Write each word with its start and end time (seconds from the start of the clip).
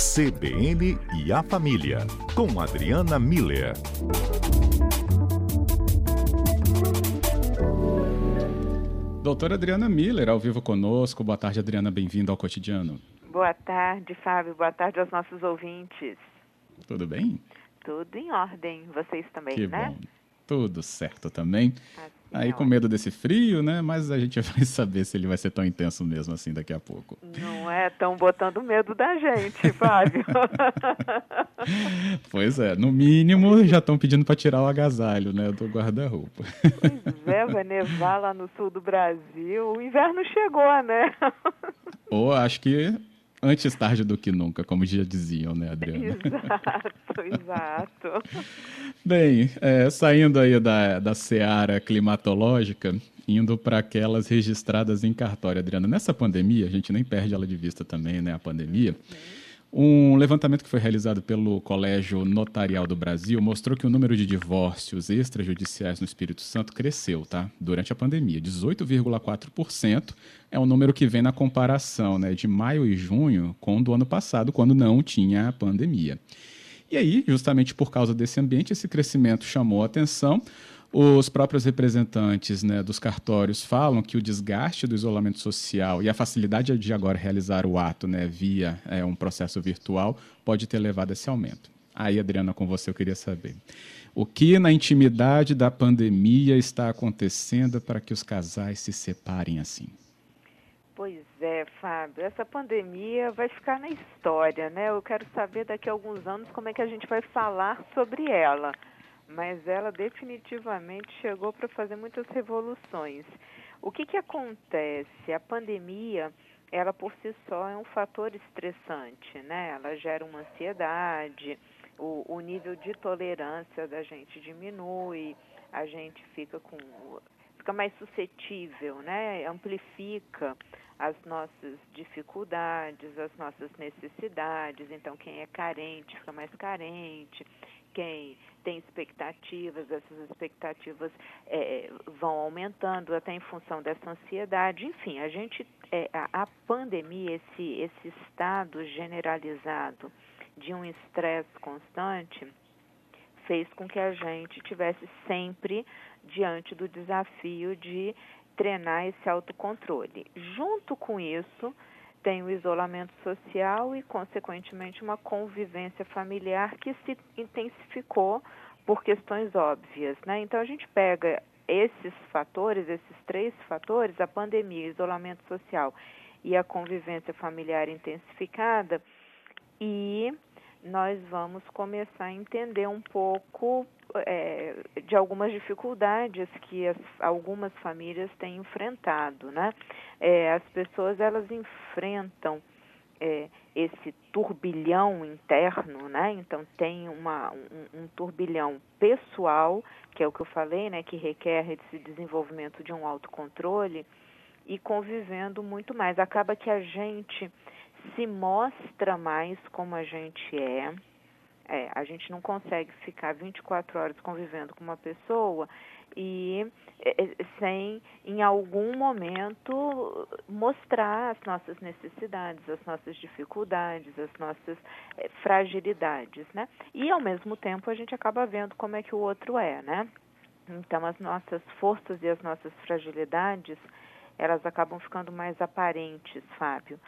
CBN 0.00 0.98
e 1.14 1.30
a 1.30 1.42
Família, 1.42 1.98
com 2.34 2.58
Adriana 2.58 3.18
Miller. 3.18 3.74
Doutora 9.22 9.56
Adriana 9.56 9.90
Miller, 9.90 10.30
ao 10.30 10.40
vivo 10.40 10.62
conosco. 10.62 11.22
Boa 11.22 11.36
tarde, 11.36 11.60
Adriana. 11.60 11.90
Bem-vinda 11.90 12.32
ao 12.32 12.38
cotidiano. 12.38 12.98
Boa 13.30 13.52
tarde, 13.52 14.14
Fábio. 14.24 14.54
Boa 14.54 14.72
tarde 14.72 14.98
aos 15.00 15.10
nossos 15.10 15.42
ouvintes. 15.42 16.16
Tudo 16.86 17.06
bem? 17.06 17.38
Tudo 17.84 18.16
em 18.16 18.32
ordem. 18.32 18.86
Vocês 18.94 19.26
também, 19.34 19.54
que 19.54 19.66
né? 19.66 19.90
Bom. 19.90 20.06
Tudo 20.46 20.82
certo 20.82 21.28
também. 21.28 21.74
Assim, 21.98 22.10
Aí 22.32 22.52
com 22.52 22.64
medo 22.64 22.88
desse 22.88 23.10
frio, 23.10 23.62
né? 23.62 23.82
Mas 23.82 24.10
a 24.10 24.18
gente 24.18 24.40
vai 24.40 24.64
saber 24.64 25.04
se 25.04 25.16
ele 25.16 25.26
vai 25.26 25.36
ser 25.36 25.50
tão 25.50 25.64
intenso 25.64 26.04
mesmo 26.04 26.34
assim 26.34 26.52
daqui 26.52 26.72
a 26.72 26.80
pouco. 26.80 27.18
Não 27.38 27.70
é? 27.70 27.88
Estão 27.88 28.16
botando 28.16 28.62
medo 28.62 28.94
da 28.94 29.16
gente, 29.18 29.72
Fábio. 29.74 30.24
pois 32.30 32.58
é, 32.58 32.76
no 32.76 32.92
mínimo 32.92 33.64
já 33.64 33.78
estão 33.78 33.98
pedindo 33.98 34.24
para 34.24 34.36
tirar 34.36 34.62
o 34.62 34.66
agasalho, 34.66 35.32
né, 35.32 35.50
do 35.52 35.66
guarda-roupa. 35.66 36.44
Pois 36.80 37.28
é, 37.28 37.46
vai 37.46 37.64
nevar 37.64 38.18
lá 38.18 38.32
no 38.32 38.48
sul 38.56 38.70
do 38.70 38.80
Brasil. 38.80 39.72
O 39.76 39.82
inverno 39.82 40.24
chegou, 40.24 40.82
né? 40.82 41.14
Ou 42.10 42.32
acho 42.32 42.60
que 42.60 42.94
antes 43.42 43.74
tarde 43.74 44.04
do 44.04 44.16
que 44.16 44.30
nunca, 44.30 44.64
como 44.64 44.84
já 44.84 45.04
diziam, 45.04 45.54
né, 45.54 45.70
Adriana? 45.70 46.06
Exato, 46.06 47.20
exato. 47.40 48.44
Bem, 49.04 49.50
é, 49.60 49.88
saindo 49.90 50.38
aí 50.38 50.58
da, 50.60 50.98
da 50.98 51.14
seara 51.14 51.80
climatológica, 51.80 52.94
indo 53.26 53.56
para 53.56 53.78
aquelas 53.78 54.26
registradas 54.26 55.04
em 55.04 55.12
cartório, 55.12 55.60
Adriana, 55.60 55.86
nessa 55.86 56.12
pandemia, 56.12 56.66
a 56.66 56.70
gente 56.70 56.92
nem 56.92 57.04
perde 57.04 57.34
ela 57.34 57.46
de 57.46 57.56
vista 57.56 57.84
também, 57.84 58.20
né, 58.20 58.32
a 58.32 58.38
pandemia. 58.38 58.94
Um 59.72 60.16
levantamento 60.16 60.64
que 60.64 60.68
foi 60.68 60.80
realizado 60.80 61.22
pelo 61.22 61.60
Colégio 61.60 62.24
Notarial 62.24 62.88
do 62.88 62.96
Brasil 62.96 63.40
mostrou 63.40 63.76
que 63.76 63.86
o 63.86 63.90
número 63.90 64.16
de 64.16 64.26
divórcios 64.26 65.08
extrajudiciais 65.08 66.00
no 66.00 66.04
Espírito 66.04 66.42
Santo 66.42 66.72
cresceu, 66.72 67.24
tá? 67.24 67.48
Durante 67.60 67.92
a 67.92 67.96
pandemia, 67.96 68.40
18,4% 68.40 70.12
é 70.50 70.58
o 70.58 70.66
número 70.66 70.92
que 70.92 71.06
vem 71.06 71.22
na 71.22 71.30
comparação, 71.30 72.18
né, 72.18 72.34
de 72.34 72.48
maio 72.48 72.84
e 72.84 72.96
junho 72.96 73.54
com 73.60 73.78
o 73.78 73.82
do 73.82 73.94
ano 73.94 74.04
passado, 74.04 74.50
quando 74.50 74.74
não 74.74 75.04
tinha 75.04 75.46
a 75.46 75.52
pandemia. 75.52 76.18
E 76.90 76.96
aí, 76.96 77.24
justamente 77.28 77.72
por 77.72 77.92
causa 77.92 78.12
desse 78.12 78.40
ambiente, 78.40 78.72
esse 78.72 78.88
crescimento 78.88 79.44
chamou 79.44 79.84
a 79.84 79.86
atenção. 79.86 80.42
Os 80.92 81.28
próprios 81.28 81.64
representantes 81.64 82.64
né, 82.64 82.82
dos 82.82 82.98
cartórios 82.98 83.64
falam 83.64 84.02
que 84.02 84.16
o 84.16 84.22
desgaste 84.22 84.88
do 84.88 84.94
isolamento 84.94 85.38
social 85.38 86.02
e 86.02 86.08
a 86.08 86.14
facilidade 86.14 86.76
de 86.76 86.92
agora 86.92 87.16
realizar 87.16 87.64
o 87.64 87.78
ato 87.78 88.08
né, 88.08 88.26
via 88.26 88.80
é, 88.88 89.04
um 89.04 89.14
processo 89.14 89.62
virtual 89.62 90.18
pode 90.44 90.66
ter 90.66 90.80
levado 90.80 91.10
a 91.10 91.12
esse 91.12 91.30
aumento. 91.30 91.70
Aí, 91.94 92.18
Adriana, 92.18 92.52
com 92.52 92.66
você 92.66 92.90
eu 92.90 92.94
queria 92.94 93.14
saber. 93.14 93.54
O 94.12 94.26
que 94.26 94.58
na 94.58 94.72
intimidade 94.72 95.54
da 95.54 95.70
pandemia 95.70 96.56
está 96.56 96.88
acontecendo 96.88 97.80
para 97.80 98.00
que 98.00 98.12
os 98.12 98.24
casais 98.24 98.80
se 98.80 98.92
separem 98.92 99.60
assim? 99.60 99.86
Pois 100.96 101.24
é, 101.40 101.66
Fábio, 101.80 102.24
essa 102.24 102.44
pandemia 102.44 103.30
vai 103.30 103.48
ficar 103.48 103.78
na 103.78 103.90
história, 103.90 104.68
né? 104.70 104.88
Eu 104.88 105.00
quero 105.00 105.24
saber 105.34 105.64
daqui 105.64 105.88
a 105.88 105.92
alguns 105.92 106.26
anos 106.26 106.48
como 106.50 106.68
é 106.68 106.74
que 106.74 106.82
a 106.82 106.86
gente 106.86 107.06
vai 107.06 107.22
falar 107.22 107.80
sobre 107.94 108.28
ela 108.28 108.72
mas 109.30 109.66
ela 109.66 109.92
definitivamente 109.92 111.10
chegou 111.20 111.52
para 111.52 111.68
fazer 111.68 111.96
muitas 111.96 112.26
revoluções. 112.28 113.24
O 113.80 113.90
que, 113.90 114.04
que 114.04 114.16
acontece? 114.16 115.32
A 115.32 115.40
pandemia, 115.40 116.32
ela 116.70 116.92
por 116.92 117.12
si 117.22 117.34
só 117.48 117.68
é 117.68 117.76
um 117.76 117.84
fator 117.84 118.34
estressante, 118.34 119.38
né? 119.42 119.70
Ela 119.70 119.96
gera 119.96 120.24
uma 120.24 120.40
ansiedade, 120.40 121.58
o, 121.98 122.24
o 122.28 122.40
nível 122.40 122.74
de 122.76 122.92
tolerância 122.94 123.86
da 123.86 124.02
gente 124.02 124.40
diminui, 124.40 125.36
a 125.72 125.86
gente 125.86 126.22
fica 126.34 126.58
com 126.58 126.76
fica 127.56 127.72
mais 127.72 127.92
suscetível, 127.98 128.96
né? 128.96 129.46
Amplifica 129.46 130.56
as 130.98 131.14
nossas 131.24 131.78
dificuldades, 131.94 133.18
as 133.18 133.34
nossas 133.36 133.70
necessidades. 133.78 134.90
Então, 134.90 135.16
quem 135.16 135.40
é 135.40 135.46
carente 135.46 136.18
fica 136.18 136.32
mais 136.32 136.50
carente 136.56 137.46
quem 137.94 138.36
tem 138.62 138.78
expectativas, 138.78 139.90
essas 139.90 140.30
expectativas 140.30 141.10
é, 141.46 141.90
vão 142.20 142.38
aumentando 142.38 143.14
até 143.14 143.32
em 143.32 143.40
função 143.40 143.82
dessa 143.82 144.10
ansiedade. 144.10 144.84
Enfim, 144.84 145.18
a 145.18 145.28
gente, 145.28 145.66
é, 145.90 146.08
a, 146.12 146.42
a 146.42 146.46
pandemia, 146.66 147.36
esse, 147.36 147.80
esse 147.80 148.08
estado 148.26 148.84
generalizado 148.84 150.12
de 150.56 150.74
um 150.74 150.84
estresse 150.84 151.52
constante, 151.60 152.46
fez 153.46 153.66
com 153.74 153.88
que 153.88 153.98
a 153.98 154.12
gente 154.12 154.60
tivesse 154.60 155.08
sempre 155.26 155.84
diante 156.24 156.74
do 156.74 156.88
desafio 156.88 157.74
de 157.74 158.14
treinar 158.56 159.06
esse 159.06 159.28
autocontrole. 159.28 160.26
Junto 160.54 160.94
com 160.94 161.18
isso, 161.18 161.74
tem 162.22 162.42
o 162.42 162.50
isolamento 162.50 163.12
social 163.22 163.94
e, 163.96 164.02
consequentemente, 164.02 165.02
uma 165.02 165.16
convivência 165.16 166.04
familiar 166.06 166.76
que 166.76 166.94
se 167.04 167.16
intensificou 167.36 168.42
por 168.84 169.02
questões 169.02 169.54
óbvias. 169.54 170.16
Né? 170.26 170.40
Então, 170.40 170.60
a 170.60 170.64
gente 170.64 170.86
pega 170.88 171.42
esses 171.66 172.12
fatores, 172.32 172.88
esses 172.88 173.16
três 173.26 173.54
fatores, 173.68 174.20
a 174.20 174.26
pandemia, 174.26 174.88
o 174.88 174.90
isolamento 174.90 175.42
social 175.46 175.94
e 176.42 176.56
a 176.56 176.64
convivência 176.64 177.32
familiar 177.34 177.88
intensificada, 177.88 179.00
e 179.80 180.32
nós 180.82 181.20
vamos 181.28 181.62
começar 181.68 182.24
a 182.24 182.32
entender 182.32 182.88
um 182.88 183.00
pouco 183.00 183.86
é, 184.26 184.74
de 185.06 185.16
algumas 185.16 185.52
dificuldades 185.52 186.48
que 186.62 186.86
as, 186.86 186.96
algumas 187.18 187.72
famílias 187.82 188.30
têm 188.38 188.56
enfrentado, 188.56 189.50
né? 189.50 189.72
É, 190.20 190.52
as 190.52 190.62
pessoas 190.72 191.18
elas 191.20 191.50
enfrentam 191.50 192.62
é, 193.20 193.48
esse 193.74 194.12
turbilhão 194.32 195.24
interno, 195.24 196.08
né? 196.08 196.32
Então 196.32 196.66
tem 196.76 197.08
uma, 197.08 197.52
um, 197.52 198.02
um, 198.02 198.08
turbilhão 198.16 198.80
pessoal, 198.98 199.84
que 200.14 200.22
é 200.22 200.26
o 200.26 200.32
que 200.32 200.40
eu 200.40 200.46
falei, 200.46 200.88
né? 200.88 201.02
Que 201.02 201.16
requer 201.16 201.70
esse 201.70 201.98
desenvolvimento 201.98 202.82
de 202.82 202.92
um 202.92 203.06
autocontrole 203.06 204.06
e 204.66 204.78
convivendo 204.78 205.62
muito 205.62 205.94
mais. 205.94 206.18
Acaba 206.18 206.56
que 206.56 206.70
a 206.70 206.80
gente 206.80 207.50
se 208.14 208.26
mostra 208.26 209.18
mais 209.18 209.58
como 209.72 209.94
a 209.94 210.02
gente 210.02 210.56
é, 210.56 210.94
é, 211.70 211.88
a 211.94 212.02
gente 212.02 212.28
não 212.32 212.40
consegue 212.40 212.90
ficar 213.04 213.32
24 213.34 213.96
horas 213.96 214.20
convivendo 214.20 214.74
com 214.74 214.82
uma 214.82 214.96
pessoa 214.96 215.68
e 216.16 216.66
é, 217.00 217.10
é, 217.22 217.36
sem, 217.60 218.02
em 218.24 218.42
algum 218.42 218.96
momento, 218.96 220.28
mostrar 220.48 221.30
as 221.30 221.40
nossas 221.46 221.78
necessidades, 221.78 222.68
as 222.68 222.84
nossas 222.84 223.16
dificuldades, 223.16 224.18
as 224.18 224.30
nossas 224.38 224.76
é, 225.16 225.28
fragilidades, 225.42 226.44
né? 226.52 226.68
E, 226.92 227.08
ao 227.08 227.20
mesmo 227.20 227.56
tempo, 227.56 227.88
a 227.88 227.94
gente 227.94 228.12
acaba 228.12 228.44
vendo 228.44 228.74
como 228.74 228.96
é 228.96 229.02
que 229.04 229.14
o 229.14 229.18
outro 229.18 229.56
é, 229.56 229.80
né? 229.82 230.08
Então, 230.68 231.06
as 231.06 231.18
nossas 231.20 231.62
forças 231.78 232.20
e 232.20 232.28
as 232.28 232.40
nossas 232.42 232.72
fragilidades, 232.84 233.78
elas 234.36 234.64
acabam 234.66 234.98
ficando 234.98 235.30
mais 235.30 235.60
aparentes, 235.62 236.42
Fábio, 236.58 236.98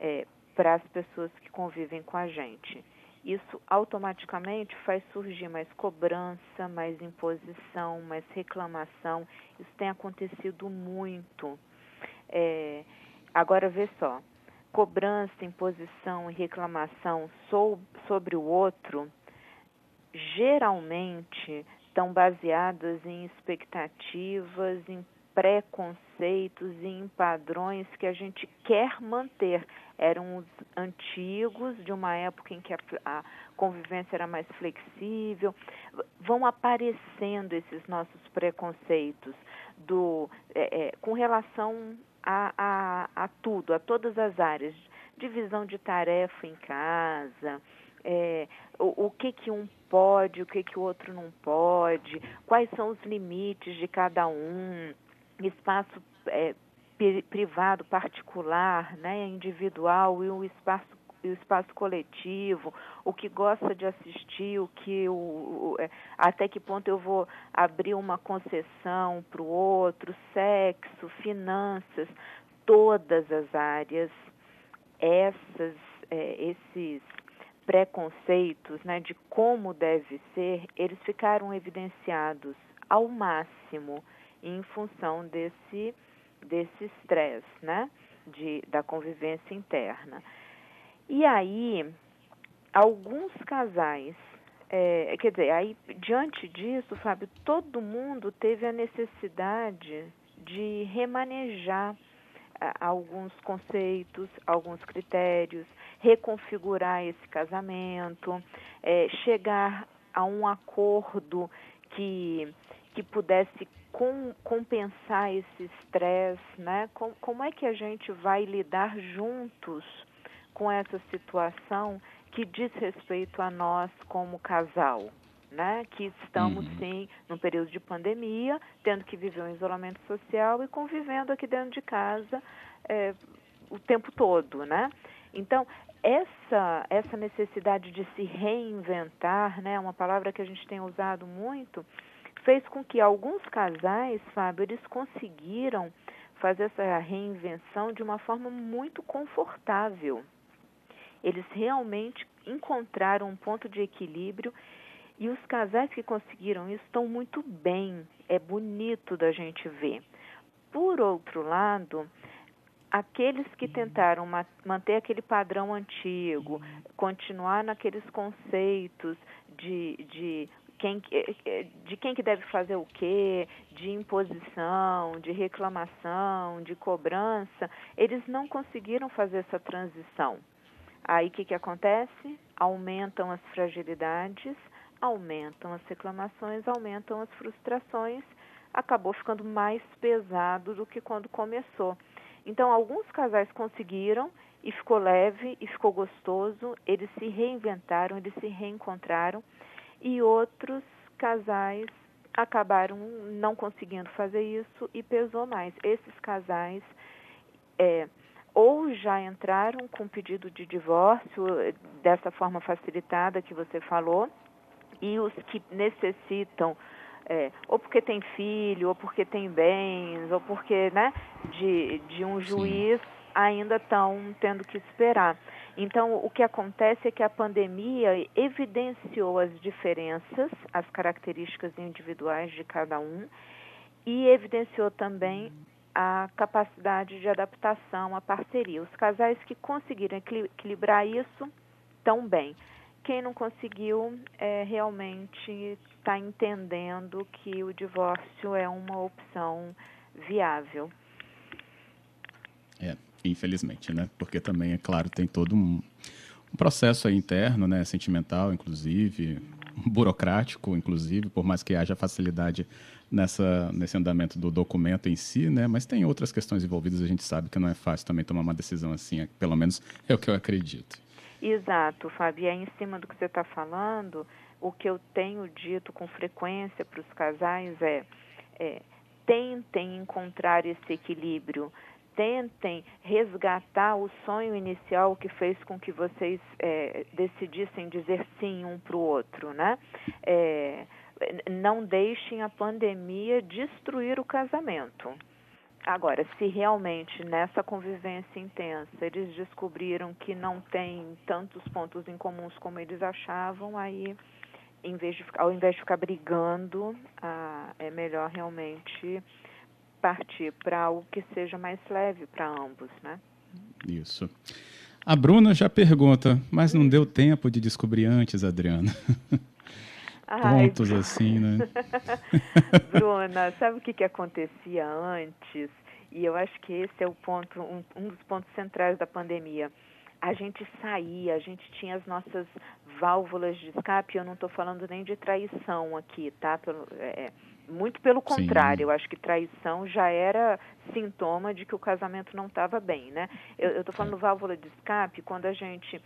é, 0.00 0.26
para 0.54 0.74
as 0.74 0.82
pessoas 0.88 1.30
que 1.42 1.50
convivem 1.50 2.02
com 2.02 2.16
a 2.16 2.26
gente 2.26 2.82
isso 3.26 3.60
automaticamente 3.66 4.74
faz 4.84 5.02
surgir 5.12 5.48
mais 5.48 5.66
cobrança, 5.72 6.68
mais 6.68 7.00
imposição, 7.02 8.00
mais 8.02 8.24
reclamação. 8.30 9.26
Isso 9.58 9.70
tem 9.76 9.88
acontecido 9.88 10.70
muito. 10.70 11.58
É, 12.28 12.84
agora, 13.34 13.68
vê 13.68 13.88
só: 13.98 14.22
cobrança, 14.72 15.44
imposição 15.44 16.30
e 16.30 16.34
reclamação 16.34 17.28
sobre 18.06 18.36
o 18.36 18.42
outro 18.42 19.10
geralmente 20.36 21.66
estão 21.88 22.12
baseadas 22.12 23.04
em 23.04 23.24
expectativas, 23.26 24.88
em 24.88 25.04
preconceitos 25.34 26.05
e 26.24 26.86
em 26.86 27.08
padrões 27.08 27.86
que 27.98 28.06
a 28.06 28.12
gente 28.12 28.46
quer 28.64 29.00
manter. 29.00 29.66
Eram 29.98 30.38
os 30.38 30.46
antigos, 30.76 31.76
de 31.84 31.92
uma 31.92 32.14
época 32.14 32.52
em 32.52 32.60
que 32.60 32.74
a, 32.74 32.78
a 33.04 33.24
convivência 33.56 34.16
era 34.16 34.26
mais 34.26 34.46
flexível. 34.58 35.54
Vão 36.20 36.44
aparecendo 36.44 37.54
esses 37.54 37.86
nossos 37.86 38.20
preconceitos 38.34 39.34
do, 39.78 40.28
é, 40.54 40.88
é, 40.88 40.92
com 41.00 41.12
relação 41.12 41.96
a, 42.22 42.52
a, 42.58 43.24
a 43.24 43.28
tudo, 43.42 43.72
a 43.72 43.78
todas 43.78 44.18
as 44.18 44.38
áreas. 44.38 44.74
Divisão 45.16 45.64
de 45.64 45.78
tarefa 45.78 46.46
em 46.46 46.54
casa, 46.56 47.62
é, 48.04 48.46
o, 48.78 49.06
o, 49.06 49.10
que 49.10 49.32
que 49.32 49.50
um 49.50 49.66
pode, 49.88 50.42
o 50.42 50.46
que 50.46 50.62
que 50.62 50.78
o 50.78 50.82
outro 50.82 51.12
não 51.12 51.32
pode, 51.42 52.20
quais 52.46 52.68
são 52.76 52.90
os 52.90 53.02
limites 53.02 53.74
de 53.76 53.88
cada 53.88 54.28
um, 54.28 54.92
espaço 55.40 56.02
é, 56.26 56.54
privado, 57.28 57.84
particular, 57.84 58.96
né, 58.96 59.26
individual 59.26 60.24
e 60.24 60.30
o 60.30 60.44
espaço 60.44 60.96
o 61.24 61.32
espaço 61.32 61.74
coletivo, 61.74 62.72
o 63.04 63.12
que 63.12 63.28
gosta 63.28 63.74
de 63.74 63.84
assistir, 63.84 64.60
o 64.60 64.68
que 64.68 65.08
o, 65.08 65.76
é, 65.78 65.90
até 66.16 66.46
que 66.46 66.60
ponto 66.60 66.86
eu 66.88 66.98
vou 66.98 67.26
abrir 67.52 67.94
uma 67.94 68.16
concessão 68.16 69.24
para 69.30 69.42
o 69.42 69.46
outro, 69.46 70.14
sexo, 70.32 71.08
finanças, 71.22 72.08
todas 72.64 73.30
as 73.32 73.52
áreas, 73.54 74.10
essas, 75.00 75.74
é, 76.10 76.54
esses 76.54 77.02
preconceitos 77.64 78.82
né, 78.84 79.00
de 79.00 79.14
como 79.28 79.74
deve 79.74 80.20
ser, 80.34 80.64
eles 80.76 80.98
ficaram 81.00 81.52
evidenciados 81.52 82.54
ao 82.88 83.08
máximo 83.08 84.04
em 84.42 84.62
função 84.62 85.26
desse 85.26 85.94
desse 86.42 86.84
estresse, 86.84 87.46
né, 87.60 87.90
de, 88.26 88.62
da 88.68 88.82
convivência 88.82 89.54
interna. 89.54 90.22
E 91.08 91.24
aí, 91.24 91.92
alguns 92.72 93.32
casais, 93.46 94.14
é, 94.68 95.16
quer 95.18 95.30
dizer, 95.30 95.50
aí 95.50 95.76
diante 95.98 96.46
disso, 96.48 96.94
Fábio, 96.96 97.28
todo 97.44 97.80
mundo 97.80 98.30
teve 98.30 98.66
a 98.66 98.72
necessidade 98.72 100.04
de 100.38 100.84
remanejar 100.92 101.96
alguns 102.80 103.32
conceitos, 103.42 104.28
alguns 104.46 104.82
critérios, 104.84 105.66
reconfigurar 106.00 107.04
esse 107.04 107.28
casamento, 107.28 108.42
é, 108.82 109.08
chegar 109.24 109.86
a 110.14 110.24
um 110.24 110.46
acordo 110.46 111.50
que, 111.90 112.52
que 112.94 113.02
pudesse 113.02 113.68
com, 113.96 114.34
compensar 114.44 115.34
esse 115.34 115.62
estresse, 115.62 116.60
né? 116.60 116.90
Com, 116.92 117.14
como 117.18 117.42
é 117.42 117.50
que 117.50 117.64
a 117.64 117.72
gente 117.72 118.12
vai 118.12 118.44
lidar 118.44 118.94
juntos 118.98 119.82
com 120.52 120.70
essa 120.70 121.00
situação 121.10 121.98
que 122.30 122.44
diz 122.44 122.70
respeito 122.74 123.40
a 123.40 123.50
nós 123.50 123.90
como 124.06 124.38
casal? 124.38 125.10
né? 125.50 125.86
Que 125.92 126.12
estamos 126.24 126.66
uhum. 126.66 126.76
sim 126.78 127.08
num 127.26 127.38
período 127.38 127.70
de 127.70 127.80
pandemia, 127.80 128.60
tendo 128.84 129.04
que 129.04 129.16
viver 129.16 129.40
um 129.40 129.54
isolamento 129.54 129.98
social 130.06 130.62
e 130.62 130.68
convivendo 130.68 131.32
aqui 131.32 131.46
dentro 131.46 131.70
de 131.70 131.80
casa 131.80 132.42
é, 132.86 133.14
o 133.70 133.78
tempo 133.78 134.12
todo, 134.12 134.66
né? 134.66 134.90
Então 135.32 135.66
essa 136.02 136.84
essa 136.90 137.16
necessidade 137.16 137.90
de 137.90 138.04
se 138.14 138.24
reinventar, 138.24 139.62
né? 139.62 139.80
Uma 139.80 139.94
palavra 139.94 140.30
que 140.30 140.42
a 140.42 140.44
gente 140.44 140.66
tem 140.66 140.80
usado 140.80 141.26
muito, 141.26 141.86
fez 142.46 142.66
com 142.68 142.84
que 142.84 143.00
alguns 143.00 143.42
casais, 143.46 144.22
Fábio, 144.32 144.62
eles 144.62 144.80
conseguiram 144.86 145.92
fazer 146.36 146.64
essa 146.64 146.98
reinvenção 146.98 147.92
de 147.92 148.04
uma 148.04 148.18
forma 148.20 148.48
muito 148.48 149.02
confortável. 149.02 150.22
Eles 151.24 151.44
realmente 151.50 152.24
encontraram 152.46 153.28
um 153.28 153.36
ponto 153.36 153.68
de 153.68 153.80
equilíbrio 153.80 154.54
e 155.18 155.28
os 155.28 155.38
casais 155.46 155.90
que 155.92 156.04
conseguiram 156.04 156.70
isso 156.70 156.84
estão 156.84 157.08
muito 157.08 157.42
bem, 157.42 158.06
é 158.28 158.38
bonito 158.38 159.16
da 159.16 159.32
gente 159.32 159.68
ver. 159.68 160.00
Por 160.70 161.00
outro 161.00 161.42
lado, 161.42 162.08
aqueles 162.92 163.46
que 163.56 163.66
tentaram 163.66 164.24
manter 164.64 164.94
aquele 164.94 165.22
padrão 165.22 165.74
antigo, 165.74 166.60
continuar 166.96 167.64
naqueles 167.64 168.04
conceitos 168.10 169.16
de, 169.56 169.96
de 170.10 170.48
quem, 170.78 171.02
de 171.84 171.96
quem 171.96 172.14
que 172.14 172.22
deve 172.22 172.42
fazer 172.46 172.76
o 172.76 172.86
quê, 172.86 173.48
de 173.72 173.90
imposição, 173.90 175.18
de 175.20 175.32
reclamação, 175.32 176.62
de 176.62 176.74
cobrança, 176.74 177.70
eles 177.96 178.22
não 178.26 178.46
conseguiram 178.46 179.08
fazer 179.08 179.38
essa 179.38 179.58
transição. 179.58 180.38
Aí 181.04 181.28
o 181.28 181.30
que, 181.30 181.44
que 181.44 181.54
acontece? 181.54 182.38
Aumentam 182.56 183.30
as 183.30 183.40
fragilidades, 183.54 184.56
aumentam 185.00 185.72
as 185.72 185.82
reclamações, 185.86 186.66
aumentam 186.66 187.20
as 187.20 187.30
frustrações, 187.34 188.24
acabou 188.72 189.12
ficando 189.12 189.44
mais 189.44 189.82
pesado 190.00 190.74
do 190.74 190.84
que 190.84 191.00
quando 191.00 191.28
começou. 191.28 191.96
Então, 192.44 192.70
alguns 192.70 193.10
casais 193.10 193.50
conseguiram 193.52 194.30
e 194.62 194.72
ficou 194.72 194.98
leve 194.98 195.56
e 195.60 195.66
ficou 195.68 195.92
gostoso, 195.92 196.76
eles 196.86 197.08
se 197.18 197.28
reinventaram, 197.28 198.16
eles 198.16 198.34
se 198.34 198.48
reencontraram, 198.48 199.42
e 200.06 200.22
outros 200.22 200.84
casais 201.18 201.86
acabaram 202.32 202.96
não 203.40 203.56
conseguindo 203.56 204.08
fazer 204.10 204.40
isso 204.40 204.88
e 204.94 205.02
pesou 205.02 205.46
mais. 205.48 205.74
Esses 205.82 206.14
casais 206.20 206.80
é, 207.76 208.08
ou 208.54 208.94
já 208.94 209.20
entraram 209.20 209.88
com 209.88 210.06
pedido 210.06 210.48
de 210.48 210.64
divórcio 210.64 211.44
dessa 212.04 212.30
forma 212.30 212.60
facilitada 212.60 213.42
que 213.42 213.52
você 213.52 213.80
falou, 213.80 214.28
e 215.02 215.18
os 215.18 215.32
que 215.48 215.60
necessitam, 215.72 216.76
é, 217.28 217.50
ou 217.66 217.76
porque 217.76 218.00
tem 218.00 218.20
filho, 218.36 218.90
ou 218.90 218.94
porque 218.94 219.24
tem 219.24 219.50
bens, 219.50 220.30
ou 220.30 220.40
porque 220.40 220.88
né, 220.90 221.12
de, 221.50 221.98
de 222.10 222.24
um 222.24 222.40
juiz, 222.40 223.00
Sim. 223.00 223.15
Ainda 223.36 223.76
estão 223.76 224.34
tendo 224.40 224.64
que 224.64 224.78
esperar. 224.78 225.36
Então, 225.76 226.14
o 226.24 226.30
que 226.30 226.42
acontece 226.42 227.08
é 227.08 227.10
que 227.10 227.22
a 227.22 227.28
pandemia 227.28 228.26
evidenciou 228.34 229.38
as 229.38 229.60
diferenças, 229.60 230.50
as 230.72 230.88
características 230.90 231.72
individuais 231.78 232.50
de 232.52 232.64
cada 232.64 232.98
um, 232.98 233.28
e 234.06 234.26
evidenciou 234.28 234.90
também 234.90 235.52
a 235.94 236.28
capacidade 236.36 237.20
de 237.20 237.28
adaptação, 237.28 238.16
a 238.16 238.20
parceria. 238.20 238.82
Os 238.82 238.96
casais 238.96 239.38
que 239.44 239.54
conseguiram 239.54 240.16
equilibrar 240.18 241.06
isso 241.06 241.52
estão 241.98 242.26
bem 242.26 242.56
quem 243.06 243.22
não 243.22 243.32
conseguiu 243.32 244.18
é, 244.36 244.64
realmente 244.64 245.78
está 245.96 246.18
entendendo 246.18 247.24
que 247.34 247.62
o 247.62 247.72
divórcio 247.72 248.52
é 248.56 248.68
uma 248.68 249.00
opção 249.00 249.76
viável. 250.26 250.90
É, 252.80 252.96
infelizmente, 253.30 253.92
né? 253.92 254.08
Porque 254.18 254.40
também, 254.40 254.72
é 254.72 254.78
claro, 254.78 255.08
tem 255.08 255.26
todo 255.26 255.54
um, 255.54 255.82
um 256.52 256.56
processo 256.56 257.08
interno, 257.08 257.66
né? 257.66 257.84
Sentimental, 257.84 258.52
inclusive, 258.52 259.40
burocrático, 259.86 260.76
inclusive, 260.76 261.28
por 261.28 261.44
mais 261.44 261.62
que 261.62 261.74
haja 261.74 261.94
facilidade 261.96 262.66
nessa, 263.10 263.70
nesse 263.72 263.96
andamento 263.96 264.38
do 264.38 264.50
documento 264.50 265.08
em 265.08 265.16
si, 265.16 265.48
né? 265.48 265.66
Mas 265.66 265.86
tem 265.86 266.04
outras 266.04 266.32
questões 266.32 266.64
envolvidas, 266.64 267.00
a 267.00 267.06
gente 267.06 267.22
sabe 267.22 267.48
que 267.48 267.58
não 267.58 267.68
é 267.68 267.74
fácil 267.74 268.06
também 268.06 268.24
tomar 268.24 268.40
uma 268.40 268.54
decisão 268.54 268.92
assim, 268.92 269.26
pelo 269.38 269.56
menos 269.56 269.82
é 270.08 270.14
o 270.14 270.18
que 270.18 270.30
eu 270.30 270.34
acredito. 270.34 270.98
Exato, 271.40 272.08
Fábio. 272.10 272.48
Em 272.48 272.66
cima 272.78 272.98
do 272.98 273.06
que 273.06 273.16
você 273.16 273.26
está 273.26 273.44
falando, 273.44 274.26
o 274.60 274.72
que 274.72 274.88
eu 274.88 274.98
tenho 275.14 275.48
dito 275.48 275.92
com 275.92 276.06
frequência 276.08 276.84
para 276.84 277.00
os 277.00 277.06
casais 277.14 277.80
é, 277.80 278.04
é 278.58 278.82
tentem 279.26 279.96
encontrar 279.96 280.64
esse 280.64 280.92
equilíbrio, 280.92 281.72
tentem 282.16 282.82
resgatar 283.02 283.96
o 283.96 284.10
sonho 284.24 284.56
inicial 284.56 285.14
que 285.14 285.28
fez 285.28 285.62
com 285.64 285.78
que 285.78 285.92
vocês 285.92 286.40
é, 286.58 287.04
decidissem 287.12 287.88
dizer 287.88 288.26
sim 288.40 288.64
um 288.64 288.78
para 288.78 288.96
o 288.96 289.00
outro, 289.00 289.52
né? 289.52 289.78
É, 290.24 290.86
não 291.50 291.84
deixem 291.84 292.42
a 292.42 292.48
pandemia 292.48 293.40
destruir 293.42 294.18
o 294.18 294.24
casamento. 294.24 295.14
Agora, 295.84 296.26
se 296.36 296.46
realmente 296.48 297.24
nessa 297.24 297.62
convivência 297.62 298.40
intensa 298.40 298.88
eles 299.00 299.32
descobriram 299.36 300.12
que 300.14 300.34
não 300.34 300.60
tem 300.60 301.16
tantos 301.26 301.62
pontos 301.68 302.08
em 302.08 302.18
comuns 302.18 302.56
como 302.58 302.80
eles 302.80 303.00
achavam, 303.00 303.78
aí, 303.78 304.16
em 304.82 304.96
vez 304.96 305.14
de, 305.14 305.24
ao 305.38 305.52
invés 305.52 305.74
de 305.74 305.80
ficar 305.80 305.96
brigando, 305.96 306.96
ah, 307.22 307.72
é 307.78 307.88
melhor 307.90 308.30
realmente 308.30 309.22
partir 310.14 310.52
para 310.52 310.78
algo 310.78 311.04
que 311.10 311.24
seja 311.34 311.58
mais 311.58 311.80
leve 311.90 312.26
para 312.28 312.48
ambos, 312.48 312.88
né? 313.02 313.18
Isso. 313.88 314.30
A 315.04 315.16
Bruna 315.16 315.52
já 315.52 315.68
pergunta, 315.68 316.40
mas 316.48 316.72
não 316.72 316.88
deu 316.88 317.04
tempo 317.04 317.50
de 317.50 317.60
descobrir 317.60 318.04
antes, 318.04 318.44
Adriana? 318.44 318.92
Ai, 320.28 320.68
pontos 320.68 320.92
assim, 320.92 321.40
né? 321.40 321.58
Bruna, 322.92 323.52
sabe 323.58 323.78
o 323.78 323.80
que, 323.80 323.92
que 323.92 324.04
acontecia 324.04 324.86
antes? 324.86 325.70
E 326.12 326.24
eu 326.24 326.36
acho 326.36 326.52
que 326.60 326.72
esse 326.72 327.02
é 327.02 327.06
o 327.06 327.14
ponto, 327.14 327.60
um, 327.60 327.82
um 327.96 328.08
dos 328.08 328.22
pontos 328.28 328.48
centrais 328.54 328.96
da 328.98 329.06
pandemia. 329.08 329.72
A 330.20 330.32
gente 330.34 330.66
saía, 330.80 331.34
a 331.34 331.38
gente 331.40 331.68
tinha 331.80 331.96
as 331.96 332.06
nossas 332.06 332.46
válvulas 333.00 333.56
de 333.58 333.68
escape. 333.70 334.18
Eu 334.18 334.24
não 334.24 334.34
estou 334.34 334.48
falando 334.48 334.86
nem 334.88 335.02
de 335.02 335.16
traição 335.16 335.96
aqui, 335.96 336.32
tá? 336.40 336.58
Pelo, 336.58 336.86
é, 336.92 337.32
muito 337.68 338.00
pelo 338.00 338.22
contrário, 338.22 338.78
Sim. 338.78 338.82
eu 338.84 338.90
acho 338.90 339.08
que 339.08 339.16
traição 339.16 339.86
já 339.86 340.08
era 340.08 340.58
sintoma 340.92 341.52
de 341.52 341.64
que 341.64 341.74
o 341.74 341.78
casamento 341.78 342.36
não 342.36 342.46
estava 342.46 342.80
bem, 342.80 343.10
né? 343.10 343.28
Eu 343.58 343.80
estou 343.80 343.94
falando 343.94 344.16
é. 344.16 344.20
válvula 344.20 344.56
de 344.56 344.68
escape 344.68 345.22
quando 345.22 345.46
a 345.46 345.52
gente 345.52 346.00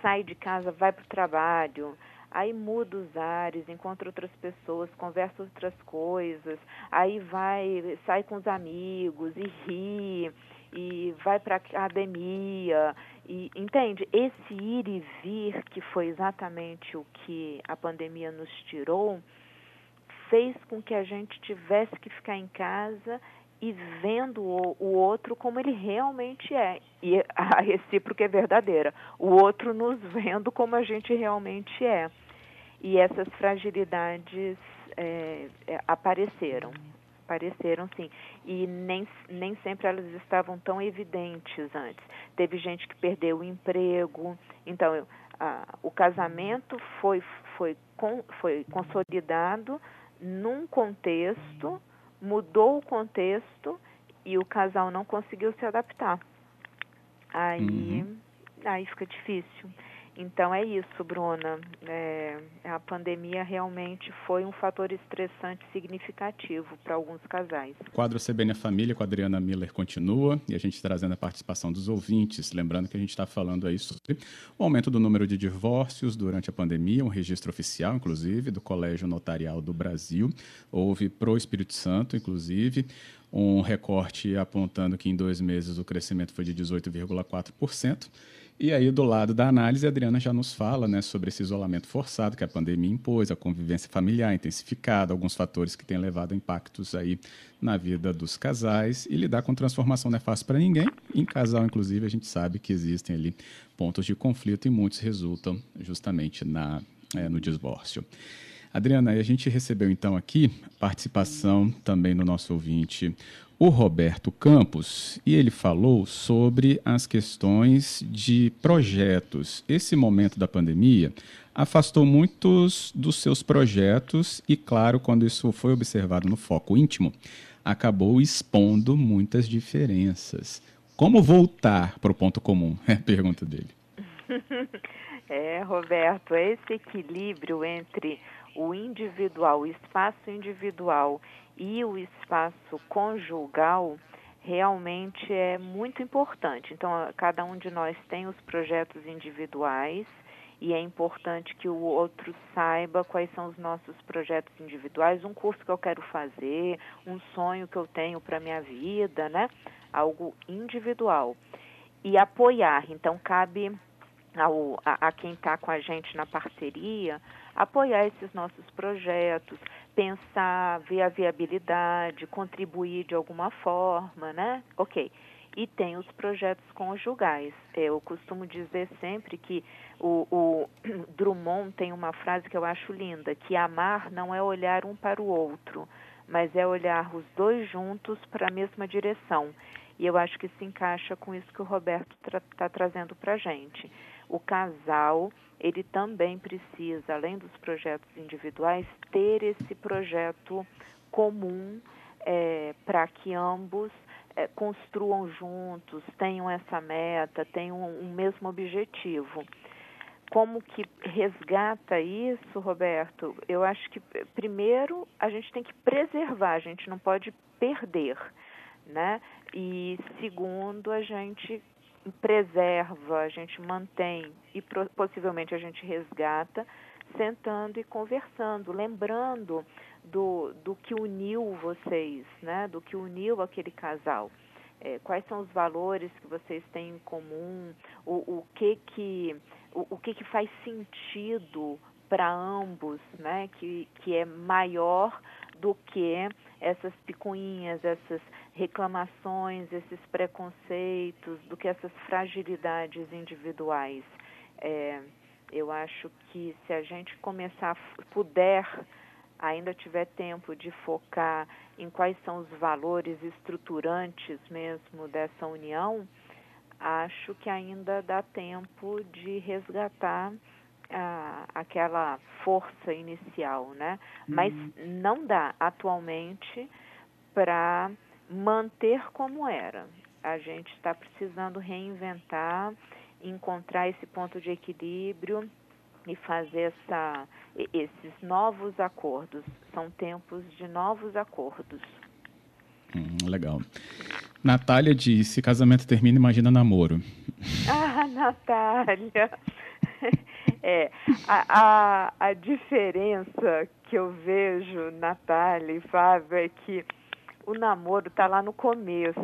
sai 0.00 0.22
de 0.22 0.34
casa, 0.34 0.72
vai 0.72 0.92
para 0.92 1.04
o 1.04 1.08
trabalho, 1.08 1.96
aí 2.30 2.52
muda 2.52 2.96
os 2.96 3.16
ares, 3.16 3.68
encontra 3.68 4.08
outras 4.08 4.30
pessoas, 4.40 4.90
conversa 4.96 5.42
outras 5.42 5.74
coisas, 5.86 6.58
aí 6.90 7.18
vai, 7.20 7.98
sai 8.06 8.22
com 8.22 8.36
os 8.36 8.46
amigos 8.46 9.32
e 9.36 9.52
ri, 9.66 10.32
e 10.72 11.14
vai 11.22 11.38
para 11.38 11.56
academia 11.56 12.94
E 13.26 13.50
entende? 13.54 14.08
Esse 14.12 14.54
ir 14.54 14.88
e 14.88 15.04
vir, 15.22 15.62
que 15.64 15.80
foi 15.92 16.06
exatamente 16.06 16.96
o 16.96 17.04
que 17.12 17.60
a 17.68 17.76
pandemia 17.76 18.32
nos 18.32 18.50
tirou, 18.64 19.20
fez 20.32 20.56
com 20.64 20.80
que 20.80 20.94
a 20.94 21.04
gente 21.04 21.38
tivesse 21.42 21.94
que 22.00 22.08
ficar 22.08 22.38
em 22.38 22.48
casa 22.48 23.20
e 23.60 23.70
vendo 24.00 24.42
o, 24.42 24.74
o 24.80 24.94
outro 24.94 25.36
como 25.36 25.60
ele 25.60 25.72
realmente 25.72 26.54
é. 26.54 26.80
E 27.02 27.22
a 27.36 27.60
recíproca 27.60 28.24
é 28.24 28.28
verdadeira. 28.28 28.94
O 29.18 29.26
outro 29.26 29.74
nos 29.74 30.00
vendo 30.10 30.50
como 30.50 30.74
a 30.74 30.82
gente 30.82 31.14
realmente 31.14 31.84
é. 31.84 32.10
E 32.80 32.98
essas 32.98 33.28
fragilidades 33.34 34.56
é, 34.96 35.48
é, 35.66 35.78
apareceram 35.86 36.72
apareceram 37.24 37.88
sim. 37.94 38.10
E 38.44 38.66
nem, 38.66 39.06
nem 39.28 39.54
sempre 39.62 39.86
elas 39.86 40.04
estavam 40.22 40.58
tão 40.58 40.82
evidentes 40.82 41.74
antes. 41.74 42.04
Teve 42.36 42.58
gente 42.58 42.88
que 42.88 42.96
perdeu 42.96 43.38
o 43.38 43.44
emprego. 43.44 44.36
Então, 44.66 45.06
a, 45.38 45.66
o 45.82 45.90
casamento 45.90 46.76
foi, 47.00 47.22
foi, 47.56 47.76
com, 47.96 48.22
foi 48.40 48.66
consolidado 48.70 49.80
num 50.22 50.66
contexto, 50.68 51.82
mudou 52.20 52.78
o 52.78 52.82
contexto 52.82 53.78
e 54.24 54.38
o 54.38 54.44
casal 54.44 54.90
não 54.90 55.04
conseguiu 55.04 55.52
se 55.54 55.66
adaptar. 55.66 56.20
Aí, 57.34 58.02
uhum. 58.02 58.16
aí 58.64 58.86
fica 58.86 59.04
difícil. 59.04 59.70
Então 60.16 60.54
é 60.54 60.64
isso, 60.64 61.04
Bruna. 61.04 61.58
É, 61.86 62.38
a 62.64 62.78
pandemia 62.78 63.42
realmente 63.42 64.12
foi 64.26 64.44
um 64.44 64.52
fator 64.52 64.92
estressante 64.92 65.64
significativo 65.72 66.66
para 66.84 66.94
alguns 66.94 67.20
casais. 67.28 67.74
O 67.88 67.90
quadro 67.90 68.18
CBN 68.18 68.54
Família 68.54 68.94
com 68.94 69.02
a 69.02 69.06
Adriana 69.06 69.40
Miller 69.40 69.72
continua 69.72 70.40
e 70.48 70.54
a 70.54 70.58
gente 70.58 70.80
trazendo 70.82 71.12
a 71.12 71.16
participação 71.16 71.72
dos 71.72 71.88
ouvintes. 71.88 72.52
Lembrando 72.52 72.88
que 72.88 72.96
a 72.96 73.00
gente 73.00 73.10
está 73.10 73.26
falando 73.26 73.66
aí 73.66 73.78
sobre 73.78 74.18
o 74.58 74.64
aumento 74.64 74.90
do 74.90 75.00
número 75.00 75.26
de 75.26 75.38
divórcios 75.38 76.14
durante 76.14 76.50
a 76.50 76.52
pandemia, 76.52 77.04
um 77.04 77.08
registro 77.08 77.50
oficial, 77.50 77.94
inclusive, 77.96 78.50
do 78.50 78.60
Colégio 78.60 79.06
Notarial 79.06 79.62
do 79.62 79.72
Brasil. 79.72 80.30
Houve 80.70 81.08
pro 81.08 81.36
Espírito 81.36 81.72
Santo, 81.72 82.16
inclusive, 82.16 82.86
um 83.32 83.62
recorte 83.62 84.36
apontando 84.36 84.98
que 84.98 85.08
em 85.08 85.16
dois 85.16 85.40
meses 85.40 85.78
o 85.78 85.84
crescimento 85.84 86.32
foi 86.32 86.44
de 86.44 86.54
18,4%. 86.54 88.08
E 88.60 88.70
aí, 88.72 88.92
do 88.92 89.02
lado 89.02 89.34
da 89.34 89.48
análise, 89.48 89.86
a 89.86 89.88
Adriana 89.88 90.20
já 90.20 90.32
nos 90.32 90.52
fala 90.52 90.86
né, 90.86 91.02
sobre 91.02 91.30
esse 91.30 91.42
isolamento 91.42 91.88
forçado 91.88 92.36
que 92.36 92.44
a 92.44 92.48
pandemia 92.48 92.90
impôs, 92.90 93.30
a 93.30 93.34
convivência 93.34 93.88
familiar 93.90 94.32
intensificada, 94.32 95.12
alguns 95.12 95.34
fatores 95.34 95.74
que 95.74 95.84
têm 95.84 95.98
levado 95.98 96.32
a 96.32 96.36
impactos 96.36 96.94
aí 96.94 97.18
na 97.60 97.76
vida 97.76 98.12
dos 98.12 98.36
casais. 98.36 99.06
E 99.10 99.16
lidar 99.16 99.42
com 99.42 99.54
transformação 99.54 100.10
não 100.10 100.18
é 100.18 100.20
fácil 100.20 100.46
para 100.46 100.58
ninguém. 100.58 100.86
Em 101.12 101.24
casal, 101.24 101.64
inclusive, 101.64 102.06
a 102.06 102.08
gente 102.08 102.26
sabe 102.26 102.60
que 102.60 102.72
existem 102.72 103.16
ali 103.16 103.34
pontos 103.76 104.06
de 104.06 104.14
conflito 104.14 104.68
e 104.68 104.70
muitos 104.70 105.00
resultam 105.00 105.60
justamente 105.80 106.44
na, 106.44 106.80
é, 107.16 107.28
no 107.28 107.40
divórcio. 107.40 108.04
Adriana, 108.72 109.10
a 109.10 109.22
gente 109.22 109.50
recebeu 109.50 109.90
então 109.90 110.16
aqui 110.16 110.50
participação 110.80 111.70
também 111.84 112.14
no 112.14 112.24
nosso 112.24 112.54
ouvinte, 112.54 113.14
o 113.58 113.68
Roberto 113.68 114.32
Campos, 114.32 115.20
e 115.26 115.34
ele 115.34 115.50
falou 115.50 116.06
sobre 116.06 116.80
as 116.84 117.06
questões 117.06 118.02
de 118.10 118.50
projetos. 118.62 119.62
Esse 119.68 119.94
momento 119.94 120.38
da 120.38 120.48
pandemia 120.48 121.12
afastou 121.54 122.06
muitos 122.06 122.90
dos 122.94 123.16
seus 123.16 123.42
projetos 123.42 124.42
e, 124.48 124.56
claro, 124.56 124.98
quando 124.98 125.26
isso 125.26 125.52
foi 125.52 125.72
observado 125.72 126.26
no 126.26 126.36
foco 126.36 126.76
íntimo, 126.76 127.12
acabou 127.62 128.22
expondo 128.22 128.96
muitas 128.96 129.46
diferenças. 129.46 130.62
Como 130.96 131.22
voltar 131.22 131.98
para 131.98 132.10
o 132.10 132.14
ponto 132.14 132.40
comum? 132.40 132.76
É 132.88 132.94
a 132.94 132.98
pergunta 132.98 133.44
dele. 133.44 133.68
É, 135.34 135.62
Roberto, 135.62 136.34
esse 136.34 136.74
equilíbrio 136.74 137.64
entre 137.64 138.20
o 138.54 138.74
individual, 138.74 139.60
o 139.60 139.66
espaço 139.66 140.30
individual 140.30 141.20
e 141.56 141.84
o 141.84 141.98
espaço 141.98 142.80
conjugal 142.88 143.98
realmente 144.40 145.32
é 145.32 145.58
muito 145.58 146.02
importante. 146.02 146.74
Então, 146.74 146.90
cada 147.16 147.44
um 147.44 147.56
de 147.56 147.70
nós 147.70 147.96
tem 148.08 148.26
os 148.26 148.38
projetos 148.42 149.06
individuais 149.06 150.06
e 150.60 150.72
é 150.72 150.80
importante 150.80 151.54
que 151.56 151.68
o 151.68 151.76
outro 151.76 152.32
saiba 152.54 153.02
quais 153.02 153.28
são 153.34 153.48
os 153.48 153.58
nossos 153.58 154.00
projetos 154.02 154.52
individuais, 154.60 155.24
um 155.24 155.34
curso 155.34 155.64
que 155.64 155.70
eu 155.70 155.78
quero 155.78 156.00
fazer, 156.02 156.78
um 157.06 157.18
sonho 157.34 157.66
que 157.66 157.76
eu 157.76 157.86
tenho 157.88 158.20
para 158.20 158.38
minha 158.38 158.60
vida, 158.60 159.28
né? 159.28 159.48
Algo 159.92 160.34
individual. 160.48 161.36
E 162.04 162.16
apoiar. 162.16 162.84
Então, 162.90 163.18
cabe 163.22 163.72
ao, 164.36 164.80
a, 164.84 165.08
a 165.08 165.12
quem 165.12 165.32
está 165.32 165.56
com 165.56 165.70
a 165.70 165.80
gente 165.80 166.16
na 166.16 166.26
parceria 166.26 167.20
apoiar 167.54 168.06
esses 168.06 168.32
nossos 168.32 168.64
projetos, 168.70 169.58
pensar, 169.94 170.80
ver 170.80 171.02
a 171.02 171.08
viabilidade, 171.08 172.26
contribuir 172.26 173.04
de 173.04 173.14
alguma 173.14 173.50
forma, 173.50 174.32
né? 174.32 174.62
Ok. 174.76 175.10
E 175.54 175.66
tem 175.66 175.98
os 175.98 176.06
projetos 176.12 176.64
conjugais. 176.72 177.52
Eu 177.74 178.00
costumo 178.00 178.46
dizer 178.46 178.88
sempre 179.00 179.36
que 179.36 179.62
o, 180.00 180.26
o 180.30 180.70
Drummond 181.14 181.72
tem 181.72 181.92
uma 181.92 182.12
frase 182.12 182.48
que 182.48 182.56
eu 182.56 182.64
acho 182.64 182.92
linda, 182.92 183.34
que 183.34 183.54
amar 183.54 184.10
não 184.10 184.34
é 184.34 184.42
olhar 184.42 184.86
um 184.86 184.96
para 184.96 185.20
o 185.20 185.26
outro, 185.26 185.86
mas 186.26 186.54
é 186.56 186.66
olhar 186.66 187.14
os 187.14 187.24
dois 187.36 187.68
juntos 187.70 188.18
para 188.30 188.48
a 188.48 188.50
mesma 188.50 188.88
direção. 188.88 189.52
E 189.98 190.06
eu 190.06 190.16
acho 190.16 190.38
que 190.38 190.48
se 190.48 190.64
encaixa 190.64 191.14
com 191.16 191.34
isso 191.34 191.52
que 191.52 191.60
o 191.60 191.66
Roberto 191.66 192.16
está 192.16 192.40
tra 192.56 192.68
trazendo 192.70 193.14
para 193.14 193.34
a 193.34 193.36
gente. 193.36 193.92
O 194.32 194.40
casal 194.40 195.30
ele 195.60 195.82
também 195.82 196.38
precisa, 196.38 197.14
além 197.14 197.36
dos 197.36 197.54
projetos 197.58 198.08
individuais, 198.16 198.86
ter 199.10 199.42
esse 199.42 199.74
projeto 199.74 200.66
comum 201.10 201.78
é, 202.24 202.74
para 202.86 203.06
que 203.06 203.34
ambos 203.34 203.92
é, 204.34 204.48
construam 204.48 205.28
juntos, 205.32 206.02
tenham 206.16 206.48
essa 206.48 206.80
meta, 206.80 207.44
tenham 207.44 207.78
um, 207.78 208.06
um 208.06 208.14
mesmo 208.14 208.48
objetivo. 208.48 209.44
Como 210.30 210.62
que 210.62 210.82
resgata 211.02 212.00
isso, 212.00 212.58
Roberto? 212.58 213.36
Eu 213.46 213.62
acho 213.62 213.90
que 213.90 214.00
primeiro 214.34 215.06
a 215.20 215.28
gente 215.28 215.52
tem 215.52 215.62
que 215.62 215.74
preservar, 215.74 216.52
a 216.52 216.58
gente 216.58 216.88
não 216.88 216.98
pode 216.98 217.34
perder, 217.60 218.16
né? 218.86 219.20
E 219.52 219.98
segundo, 220.20 220.90
a 220.90 221.02
gente 221.02 221.62
preserva, 222.20 223.20
a 223.20 223.28
gente 223.28 223.60
mantém 223.60 224.32
e 224.54 224.62
possivelmente 224.96 225.54
a 225.54 225.58
gente 225.58 225.84
resgata, 225.86 226.66
sentando 227.16 227.78
e 227.78 227.84
conversando, 227.84 228.72
lembrando 228.72 229.64
do, 230.04 230.52
do 230.64 230.74
que 230.76 230.94
uniu 230.94 231.56
vocês, 231.62 232.24
né? 232.42 232.68
do 232.68 232.80
que 232.80 232.96
uniu 232.96 233.40
aquele 233.40 233.70
casal. 233.70 234.30
É, 234.80 234.98
quais 234.98 235.24
são 235.26 235.40
os 235.40 235.48
valores 235.52 236.10
que 236.20 236.26
vocês 236.26 236.62
têm 236.72 236.96
em 236.96 236.98
comum, 237.00 237.72
o, 238.04 238.38
o 238.38 238.46
que 238.54 238.76
que 238.86 239.36
o, 239.72 239.86
o 239.94 239.98
que 239.98 240.12
que 240.12 240.24
faz 240.24 240.50
sentido 240.64 241.78
para 242.08 242.30
ambos, 242.30 243.00
né? 243.18 243.48
que, 243.58 243.88
que 244.00 244.14
é 244.16 244.24
maior 244.24 245.18
do 245.60 245.74
que 245.86 246.28
essas 246.60 246.92
picuinhas, 247.06 247.82
essas 247.84 248.20
reclamações, 248.54 249.72
esses 249.72 249.98
preconceitos, 250.10 251.40
do 251.48 251.56
que 251.56 251.68
essas 251.68 251.92
fragilidades 252.06 253.10
individuais. 253.12 254.04
É, 254.58 255.00
eu 255.50 255.70
acho 255.70 256.10
que 256.30 256.56
se 256.66 256.72
a 256.72 256.82
gente 256.82 257.16
começar, 257.18 257.76
puder, 258.10 258.66
ainda 259.38 259.74
tiver 259.74 260.06
tempo 260.06 260.54
de 260.54 260.70
focar 260.84 261.48
em 261.78 261.90
quais 261.90 262.16
são 262.24 262.38
os 262.38 262.48
valores 262.58 263.20
estruturantes 263.22 264.38
mesmo 264.50 265.08
dessa 265.08 265.46
união, 265.46 266.06
acho 266.78 267.34
que 267.36 267.48
ainda 267.48 268.02
dá 268.02 268.22
tempo 268.22 269.02
de 269.12 269.38
resgatar 269.38 270.32
a, 270.90 271.46
aquela 271.54 272.18
força 272.44 272.92
inicial, 272.92 273.70
né? 273.70 273.98
Uhum. 274.28 274.34
Mas 274.34 274.54
não 274.86 275.26
dá 275.26 275.54
atualmente 275.58 276.70
para 277.34 277.90
manter 278.32 279.02
como 279.12 279.48
era. 279.48 279.86
A 280.22 280.38
gente 280.38 280.72
está 280.74 280.94
precisando 280.94 281.58
reinventar, 281.58 282.72
encontrar 283.22 283.88
esse 283.88 284.06
ponto 284.06 284.40
de 284.40 284.50
equilíbrio 284.50 285.48
e 286.06 286.16
fazer 286.16 286.72
essa, 286.72 287.28
esses 287.72 288.12
novos 288.22 288.78
acordos. 288.78 289.44
São 289.74 289.90
tempos 289.90 290.44
de 290.56 290.66
novos 290.68 291.16
acordos. 291.16 291.80
Hum, 292.94 293.28
legal. 293.28 293.60
Natália 294.42 294.94
disse: 294.94 295.40
casamento 295.40 295.86
termina, 295.86 296.18
imagina 296.18 296.50
namoro. 296.50 297.00
Ah, 297.68 298.06
Natália! 298.06 299.30
É, 300.64 300.92
a, 301.26 301.44
a, 301.48 302.12
a 302.20 302.32
diferença 302.34 303.68
que 303.84 303.96
eu 303.96 304.12
vejo, 304.24 304.92
Natália 304.92 305.76
e 305.76 305.80
Fábio, 305.80 306.36
é 306.36 306.48
que 306.48 306.84
o 307.46 307.54
namoro 307.54 308.08
está 308.08 308.26
lá 308.26 308.42
no 308.42 308.52
começo. 308.52 309.20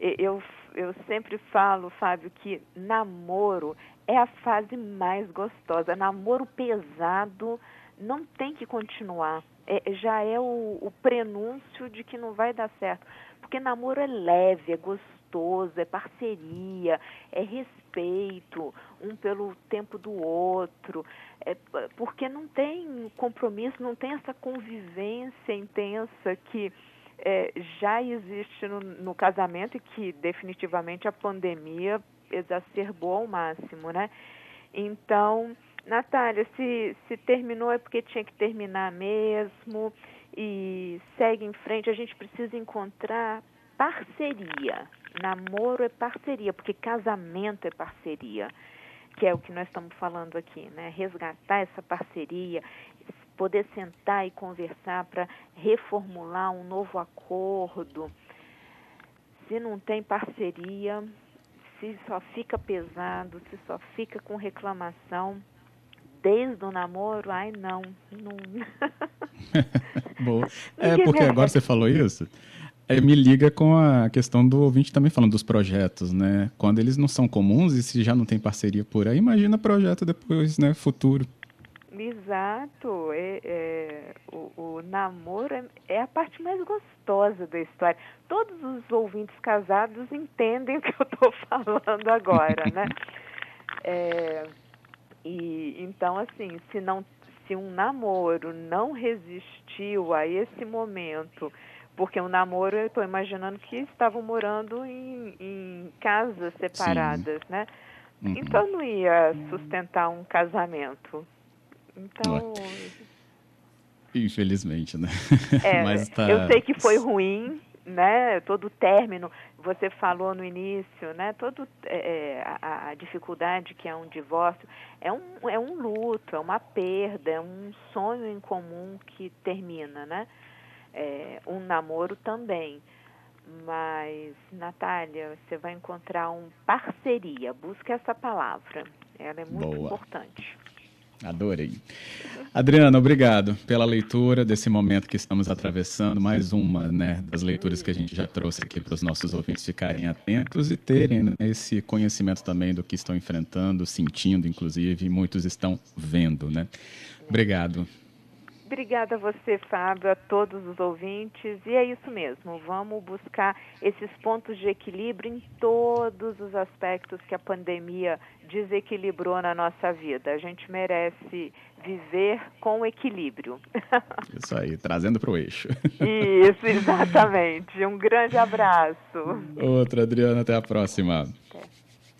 Eu, 0.00 0.42
eu 0.74 0.94
sempre 1.06 1.38
falo, 1.50 1.90
Fábio, 1.90 2.30
que 2.30 2.60
namoro 2.74 3.76
é 4.06 4.16
a 4.16 4.26
fase 4.26 4.76
mais 4.76 5.30
gostosa. 5.30 5.96
Namoro 5.96 6.46
pesado 6.46 7.60
não 7.98 8.24
tem 8.24 8.54
que 8.54 8.66
continuar. 8.66 9.42
É, 9.66 9.82
já 9.94 10.22
é 10.22 10.38
o, 10.38 10.78
o 10.80 10.92
prenúncio 11.02 11.90
de 11.90 12.04
que 12.04 12.16
não 12.16 12.32
vai 12.32 12.52
dar 12.52 12.70
certo. 12.78 13.06
Porque 13.40 13.58
namoro 13.58 14.00
é 14.00 14.06
leve, 14.06 14.72
é 14.72 14.76
gostoso, 14.76 15.72
é 15.76 15.84
parceria, 15.84 17.00
é 17.32 17.42
respeito 17.42 18.74
um 19.00 19.16
pelo 19.16 19.56
tempo 19.68 19.98
do 19.98 20.12
outro. 20.12 21.04
É, 21.44 21.56
porque 21.96 22.28
não 22.28 22.46
tem 22.48 23.10
compromisso, 23.16 23.82
não 23.82 23.94
tem 23.94 24.12
essa 24.12 24.34
convivência 24.34 25.52
intensa 25.52 26.36
que 26.50 26.72
é, 27.18 27.52
já 27.80 28.02
existe 28.02 28.68
no, 28.68 28.80
no 28.80 29.14
casamento 29.14 29.76
e 29.76 29.80
que 29.80 30.12
definitivamente 30.12 31.08
a 31.08 31.12
pandemia 31.12 32.00
exacerbou 32.30 33.14
ao 33.14 33.26
máximo, 33.26 33.90
né? 33.90 34.10
Então, 34.74 35.56
Natália, 35.86 36.46
se, 36.56 36.96
se 37.08 37.16
terminou 37.18 37.70
é 37.72 37.78
porque 37.78 38.02
tinha 38.02 38.24
que 38.24 38.32
terminar 38.34 38.92
mesmo 38.92 39.92
e 40.36 41.00
segue 41.16 41.44
em 41.44 41.52
frente. 41.52 41.88
A 41.88 41.94
gente 41.94 42.14
precisa 42.16 42.56
encontrar 42.56 43.42
parceria. 43.78 44.88
Namoro 45.22 45.82
é 45.82 45.88
parceria, 45.88 46.52
porque 46.52 46.74
casamento 46.74 47.66
é 47.66 47.70
parceria, 47.70 48.48
que 49.16 49.26
é 49.26 49.32
o 49.32 49.38
que 49.38 49.52
nós 49.52 49.66
estamos 49.66 49.94
falando 49.94 50.36
aqui, 50.36 50.68
né? 50.70 50.92
Resgatar 50.94 51.60
essa 51.60 51.82
parceria, 51.82 52.62
poder 53.36 53.66
sentar 53.74 54.26
e 54.26 54.30
conversar 54.30 55.04
para 55.04 55.28
reformular 55.54 56.52
um 56.52 56.64
novo 56.64 56.98
acordo. 56.98 58.10
Se 59.46 59.60
não 59.60 59.78
tem 59.78 60.02
parceria, 60.02 61.04
se 61.78 61.98
só 62.06 62.20
fica 62.34 62.58
pesado, 62.58 63.40
se 63.50 63.58
só 63.66 63.78
fica 63.94 64.18
com 64.20 64.36
reclamação, 64.36 65.40
desde 66.22 66.64
o 66.64 66.72
namoro, 66.72 67.30
ai 67.30 67.52
não, 67.52 67.82
não. 68.10 68.36
Boa. 70.24 70.48
É 70.78 70.96
porque 71.04 71.22
agora 71.22 71.48
você 71.48 71.60
falou 71.60 71.88
isso. 71.88 72.26
É, 72.88 73.00
me 73.00 73.16
liga 73.16 73.50
com 73.50 73.76
a 73.76 74.08
questão 74.08 74.48
do 74.48 74.60
ouvinte 74.60 74.92
também 74.92 75.10
falando 75.10 75.32
dos 75.32 75.42
projetos, 75.42 76.12
né? 76.12 76.50
Quando 76.56 76.78
eles 76.78 76.96
não 76.96 77.08
são 77.08 77.26
comuns 77.26 77.72
e 77.74 77.82
se 77.82 78.02
já 78.02 78.14
não 78.14 78.24
tem 78.24 78.38
parceria 78.38 78.84
por 78.84 79.08
aí, 79.08 79.18
imagina 79.18 79.58
projeto 79.58 80.04
depois, 80.04 80.56
né? 80.56 80.72
Futuro. 80.72 81.26
Exato. 81.98 83.12
É, 83.12 83.40
é 83.44 84.14
o, 84.32 84.52
o, 84.56 84.82
namoro 84.82 85.54
é, 85.54 85.64
é, 85.88 86.02
a 86.02 86.06
parte 86.06 86.42
mais 86.42 86.62
gostosa 86.64 87.46
da 87.46 87.60
história. 87.60 87.96
Todos 88.28 88.62
os 88.62 88.90
ouvintes 88.90 89.38
casados 89.40 90.10
entendem 90.12 90.78
o 90.78 90.80
que 90.80 90.94
eu 91.00 91.04
estou 91.04 91.32
falando 91.48 92.08
agora, 92.08 92.64
né? 92.72 92.86
É, 93.84 94.46
e 95.24 95.76
então, 95.82 96.18
assim, 96.18 96.60
se 96.70 96.80
não, 96.80 97.04
se 97.46 97.56
um 97.56 97.70
namoro 97.70 98.52
não 98.52 98.92
resistiu 98.92 100.12
a 100.12 100.26
esse 100.26 100.64
momento, 100.64 101.52
porque 101.96 102.20
o 102.20 102.24
um 102.24 102.28
namoro, 102.28 102.76
eu 102.76 102.86
estou 102.86 103.02
imaginando 103.02 103.58
que 103.58 103.76
estavam 103.76 104.22
morando 104.22 104.84
em, 104.84 105.34
em 105.40 105.92
casas 106.00 106.52
separadas, 106.54 107.40
Sim. 107.46 107.52
né? 107.52 107.66
Uhum. 108.22 108.34
Então 108.38 108.70
não 108.70 108.82
ia 108.82 109.34
sustentar 109.50 110.08
um 110.08 110.24
casamento. 110.24 111.26
Então. 111.96 112.54
Infelizmente, 114.14 114.96
né? 114.96 115.08
É, 115.64 115.82
Mas 115.84 116.08
tá... 116.08 116.28
Eu 116.28 116.46
sei 116.46 116.60
que 116.60 116.78
foi 116.80 116.96
ruim, 116.96 117.60
né? 117.84 118.40
Todo 118.40 118.66
o 118.66 118.70
término, 118.70 119.30
você 119.58 119.90
falou 119.90 120.34
no 120.34 120.44
início, 120.44 121.14
né? 121.14 121.32
Todo 121.34 121.68
é, 121.84 121.96
é, 121.96 122.58
a, 122.62 122.88
a, 122.90 122.94
dificuldade 122.94 123.74
que 123.74 123.88
é 123.88 123.94
um 123.94 124.06
divórcio 124.06 124.68
é 125.00 125.12
um, 125.12 125.48
é 125.48 125.58
um 125.58 125.74
luto, 125.74 126.34
é 126.34 126.38
uma 126.38 126.58
perda, 126.58 127.30
é 127.30 127.40
um 127.40 127.72
sonho 127.92 128.26
em 128.26 128.40
comum 128.40 128.98
que 129.06 129.30
termina, 129.44 130.06
né? 130.06 130.26
É, 130.92 131.40
um 131.46 131.60
namoro 131.60 132.16
também. 132.16 132.82
Mas, 133.64 134.34
Natália, 134.50 135.38
você 135.46 135.56
vai 135.56 135.72
encontrar 135.72 136.30
um 136.30 136.48
parceria. 136.66 137.52
Busque 137.52 137.92
essa 137.92 138.12
palavra. 138.12 138.84
Ela 139.18 139.42
é 139.42 139.44
muito 139.44 139.76
Boa. 139.76 139.86
importante. 139.86 140.58
Adorei. 141.22 141.72
Adriana, 142.56 142.96
obrigado 142.96 143.54
pela 143.66 143.84
leitura 143.84 144.42
desse 144.42 144.70
momento 144.70 145.06
que 145.06 145.16
estamos 145.16 145.50
atravessando, 145.50 146.18
mais 146.18 146.54
uma 146.54 146.90
né, 146.90 147.22
das 147.30 147.42
leituras 147.42 147.82
que 147.82 147.90
a 147.90 147.94
gente 147.94 148.16
já 148.16 148.26
trouxe 148.26 148.62
aqui 148.62 148.80
para 148.80 148.94
os 148.94 149.02
nossos 149.02 149.34
ouvintes 149.34 149.62
ficarem 149.64 150.06
atentos 150.06 150.70
e 150.70 150.76
terem 150.76 151.22
né, 151.24 151.34
esse 151.40 151.82
conhecimento 151.82 152.42
também 152.42 152.72
do 152.72 152.82
que 152.82 152.94
estão 152.94 153.14
enfrentando, 153.14 153.84
sentindo, 153.84 154.48
inclusive, 154.48 155.04
e 155.04 155.10
muitos 155.10 155.44
estão 155.44 155.78
vendo, 155.94 156.50
né? 156.50 156.66
Obrigado. 157.28 157.86
Obrigada 158.66 159.14
a 159.14 159.18
você, 159.18 159.58
Fábio, 159.70 160.10
a 160.10 160.16
todos 160.16 160.66
os 160.66 160.80
ouvintes. 160.80 161.60
E 161.64 161.70
é 161.70 161.84
isso 161.84 162.10
mesmo, 162.10 162.60
vamos 162.66 163.02
buscar 163.04 163.56
esses 163.80 164.10
pontos 164.22 164.58
de 164.58 164.68
equilíbrio 164.68 165.34
em 165.34 165.42
todos 165.60 166.38
os 166.40 166.52
aspectos 166.52 167.20
que 167.28 167.34
a 167.34 167.38
pandemia 167.38 168.18
desequilibrou 168.50 169.40
na 169.40 169.54
nossa 169.54 169.92
vida. 169.92 170.32
A 170.32 170.38
gente 170.38 170.70
merece 170.70 171.52
viver 171.84 172.40
com 172.60 172.84
equilíbrio. 172.84 173.60
Isso 174.42 174.58
aí, 174.58 174.76
trazendo 174.76 175.20
para 175.20 175.30
o 175.30 175.36
eixo. 175.36 175.68
Isso, 175.84 176.66
exatamente. 176.66 177.84
Um 177.84 177.96
grande 177.96 178.36
abraço. 178.36 178.96
Outra, 179.60 180.02
Adriana, 180.02 180.40
até 180.40 180.54
a 180.56 180.62
próxima. 180.62 181.22
Até. 181.50 181.75